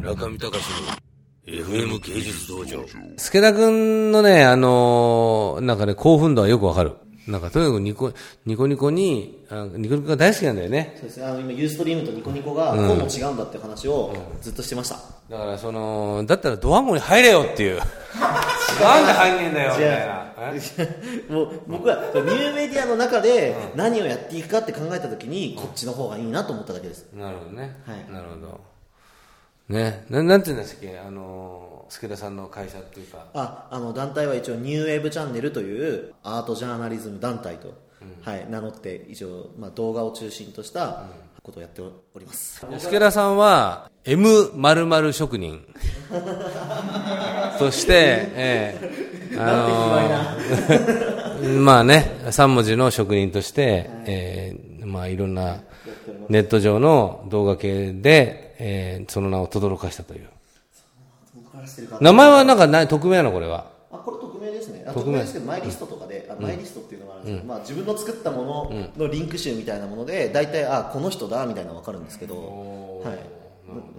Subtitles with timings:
[0.00, 0.54] 村上隆の
[1.46, 2.82] FM 芸術道場。
[3.18, 6.92] 助田くんのね、あのーなんかね、興奮度はよくわかる。
[7.26, 8.12] なんかとにかくニコ、
[8.46, 10.94] ニコニコに、あニコニコが大好きなんだよね。
[10.96, 14.96] そうですねあの今ユーストリームとニコニコがこうも違うんだって話をずっとしてました、
[15.28, 17.78] だからその、だったらドワンゴに入れよっていう。
[17.78, 20.26] なんで入んねえんだよ、みたいな。
[21.28, 21.28] え？
[21.32, 27.76] もう僕はニューメディアの中で何をやっていくかって考えた時にこっちの方がいいなと思っただけですなるほどね。
[27.86, 28.69] はいなるほど。
[29.70, 33.26] ね、ななんて言うんですっけ、あのー、助田さんの会社っていうか。
[33.34, 37.72] ああの団体は一応ニューウェーブチャンネルというアートジャーナリズム団体と、
[38.22, 41.04] はい、名乗って一応、まあ、動画を中心とした
[41.44, 45.64] ことをやっております、助田さんは M 〇〇職人。
[47.60, 47.92] として、
[48.34, 48.78] え
[49.32, 49.44] えあ
[51.38, 55.58] のー まあね、3文字の職人として、ええまあいろんな
[56.28, 60.28] ネット上の動画系で、えーその名を轟かしたという。
[62.00, 63.66] 名前はなんかない、匿名なのこれは？
[63.90, 64.84] あこれ匿名ですね。
[64.86, 73.18] あ匿名匿名ですけどマイリストとかで、あマイリストっていうのがあるんですけど、まあ、自分の作ったもののリンク集みたいなもので大体あこの人だみたいなの分かるんですけど、はい。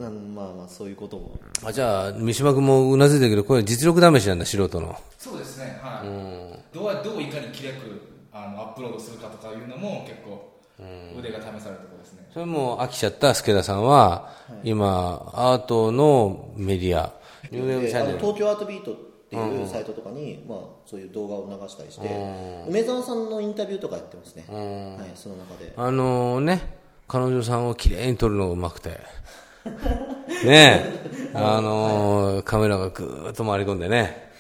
[0.02, 4.98] なまあまあそういうこともあじゃあ、三島君もうなずいてるけど、これ実力試しなんだ、素人の。
[5.18, 6.76] そうですねはい。
[6.76, 8.02] どうやどういかにきれく
[8.34, 10.51] あのアップロードするかとかいうのも結構
[11.18, 12.28] 腕が試されるところですね。
[12.34, 14.30] それも飽きちゃった助田さんは、
[14.64, 17.14] 今、アートのメディア、
[17.52, 18.20] ニューウェーブチャンネル。
[18.20, 18.96] の東京アートビートっ
[19.30, 25.74] ていうサイトとかに、まあ、そういう動画を流したりして、梅沢さんのインタビューとかやってますね、はい、その中で。
[25.78, 26.62] あのね、
[27.08, 29.00] 彼女さんをきれいに撮るのがうまくて。
[30.44, 34.32] ねえ、あのーカメラがぐーっと回り込んでね、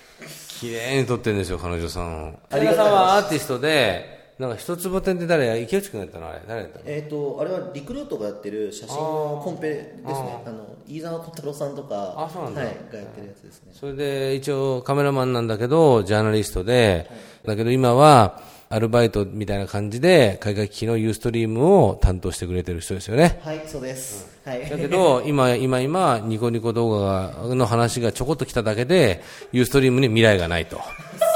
[0.59, 2.39] きれいに撮ってるんですよ、彼女さんを。
[2.49, 6.41] 助田さんはアーティストで、なんか一坪店って誰や、池内くんやったのあれ。
[6.47, 6.83] 誰やったの？
[6.87, 10.43] えー、とあれはリクルートがやってる写真のコンペですね。
[10.43, 12.61] あの飯沢小太郎さんとかあそうなんだ。
[12.61, 13.71] はい、がやってるやつですね。
[13.79, 17.07] それで一応カメラマンなんだけど、ジャーナリストで、
[17.45, 23.39] だけど今はアルバイトみたいな感じで、海外機器のユーストリームを担当してくれてる人ですよね。
[23.43, 24.67] はいそうです、はい。
[24.67, 29.21] だけど、今、今、今、ニコニコ動画がの話がちょこっと来ただけで、
[29.51, 30.79] ユーストリームに未来がないと。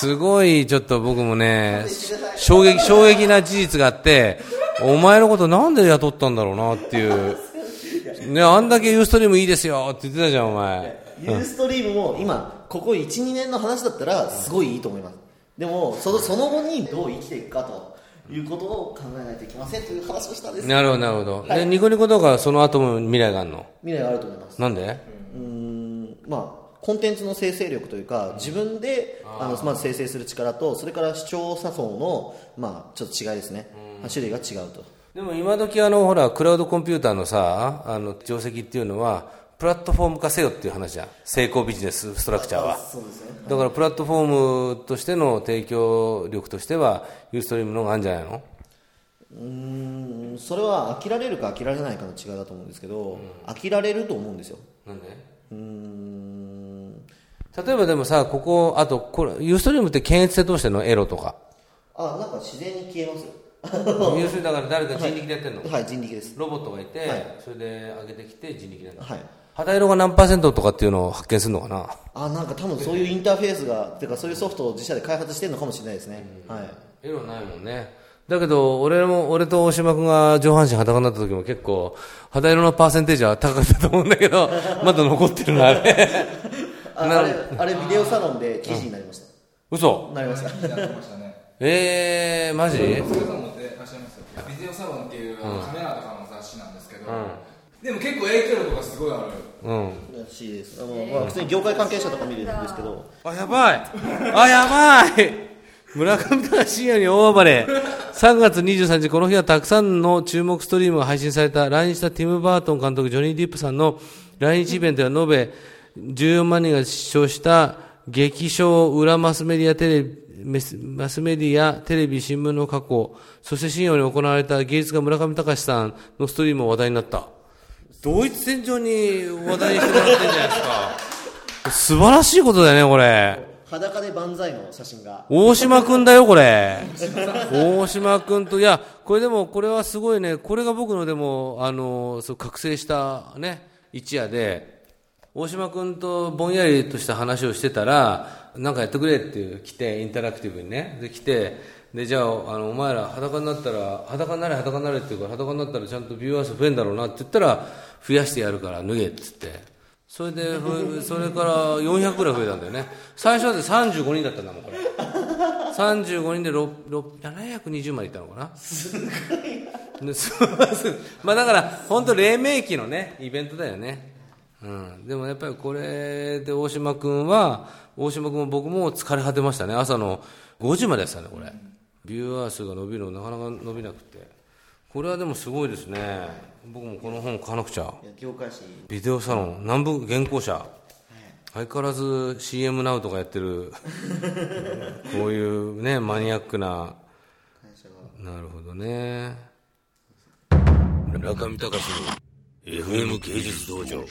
[0.00, 1.86] すごい、ちょっと僕もね、
[2.36, 4.40] 衝撃、衝撃な事実があって、
[4.82, 7.36] お前のことなんで雇ったんだろうなっていう。
[8.32, 11.00] ね、あんだけユーストリームいいですよって言ってたじゃん、お前。
[11.22, 15.16] ユーストリームも今ここ12年の話だったらすごいいいと思います
[15.58, 17.94] でもそのその後にどう生きていくかと
[18.32, 21.54] いうことを考えないといけませんという話をしたんですなるほど、なるほど。
[21.54, 23.66] で、ニコニコ動画はその後も未来があるの？
[23.82, 24.82] 未来があると思いますなんで？
[24.82, 33.70] うーんまあコンテンツの生成力というか自分であのまず生成する力とそれから視聴者層のまあちょっと違いですね。
[34.08, 34.84] 種類が違うと。
[35.14, 41.08] でも今時あの、ほら、クラウドコンピューターのさ、あの、定石っていうのは、プラットフォーム化せよっていう話じゃん。
[41.24, 42.78] 成功ビジネスストラクチャーは。
[42.78, 43.32] そうですね。
[43.48, 48.42] だからプラットフォームとしての提供力としては、ユーストリームの方があるんじゃないの？
[49.32, 54.58] うーんそれは飽きられるか飽きられないかの違いだと思うんですけど、飽きられると思うんですよ。
[54.86, 55.08] なんで？
[55.50, 56.29] うーん
[57.56, 60.84] 例えばでもさ、ここ、あと、これ、ユーストリームって検閲性通しての？
[60.84, 61.34] エロとか。
[61.96, 63.32] あなんか自然に消えますよ。
[64.18, 66.34] 要するにだから誰か人力でやってんの、はい人力です。
[66.38, 67.36] ロボットがいて、はい。
[67.44, 69.02] それで上げてきて人力なんだ。
[69.04, 69.20] はい。
[69.52, 71.90] 肌色が何パーセントとかっていうのを発見するのかな？
[72.14, 76.60] あなんか多分そういうインターフェースが てかそういうソフトを自社で開発してるのかもしれないですね、はい。
[77.02, 77.94] エロないもんね。
[78.28, 81.96] だけど、俺も、俺と大島君が上半身裸になった時も結構、
[82.30, 84.48] 肌色のパーセンテージは高かったと思うんだけど、
[84.84, 86.08] まだ残ってるな、あれ。
[87.06, 89.26] なああれあれビデオサロンで記事になりました、
[89.70, 90.10] 嘘。
[90.14, 90.68] なりました。
[90.68, 91.34] やってましたね。
[91.60, 92.78] えー、マジ？
[92.78, 93.02] ビデ
[94.68, 97.04] オサロンっていうカメラとかの雑誌なんですけど、
[97.82, 99.22] でも結構影響力がすごいある。
[99.62, 99.92] うん。
[100.18, 100.82] らしいです。
[100.82, 103.10] あの、まあ、普通に業界関係者とか見るんですけど。
[103.24, 103.90] あ、やばい。
[104.34, 105.50] あ、やばい。
[105.94, 107.66] 村上隆深夜に大暴れ。
[108.12, 113.98] 3月23日、この日はたくさんの注目ストリームが配信された、来日したティム・バートン監督、ジョニー・ディップさんの
[114.38, 115.50] 来日イベントや延べ
[115.96, 117.76] 14万人が視聴した
[118.08, 127.28] 劇場裏マスメディアテレビ、メスマスメディア、テレビ、新聞の過去、そして深夜に行われた芸術家村上隆さんのストリームも話題になった。
[128.02, 131.70] 同一戦場に話題にしてもらってるじゃないですか。
[131.70, 133.50] 素晴らしいことだよね、これ。
[133.70, 136.78] 裸で万歳の写真が大島くんだよ、これ。
[137.52, 144.79] 大島くんと、いや、これでも、これはすごいね、これが僕のでも、あの、そう、覚醒したね、一夜で、
[145.34, 150.98] 大島くんとぼんやりとした話をしてたら、なんかやってくれって来て、インタラクティブにね。
[151.00, 152.26] で、来て、で、じゃあ、あ
[152.58, 157.66] の、お前ら裸になったら、裸になれ、裸になれって言うから、裸になったらちゃんとビューアー数増えんだろうなって言ったら、
[158.06, 159.62] 増やしてやるから脱げっつって。
[160.08, 162.86] それで、ふそれから400ぐらい増えたんだよね。
[163.14, 164.78] 最初だって35人だったんだもん、これ。
[165.74, 168.56] 35人で6 6 720までいったのかな。
[168.56, 169.06] すご
[169.36, 169.68] い。
[171.22, 174.19] まあだから、本当黎明期のね、イベントだよね。
[174.62, 175.06] うん。
[175.06, 179.74] でもやっぱりこれで大島君は、大島君も僕も疲れ果てましたね。
[179.74, 180.22] 朝の
[180.60, 181.52] 5時までやってたね、これ。
[182.04, 184.28] ビューアー数が伸びるのなかなか伸びなくて。
[184.92, 186.28] これはでもすごいですね。
[186.72, 187.92] 僕もこの本買わなくちゃ。
[188.18, 190.66] 業界誌ビデオサロン、南部原稿者。
[191.52, 193.72] 相変わらず CM ナウとかやってる、
[195.12, 196.94] こういうね、マニアックな、
[197.60, 197.88] 会社
[198.24, 199.36] がなるほどね。
[200.50, 204.04] 中見隆の FM 芸術道場。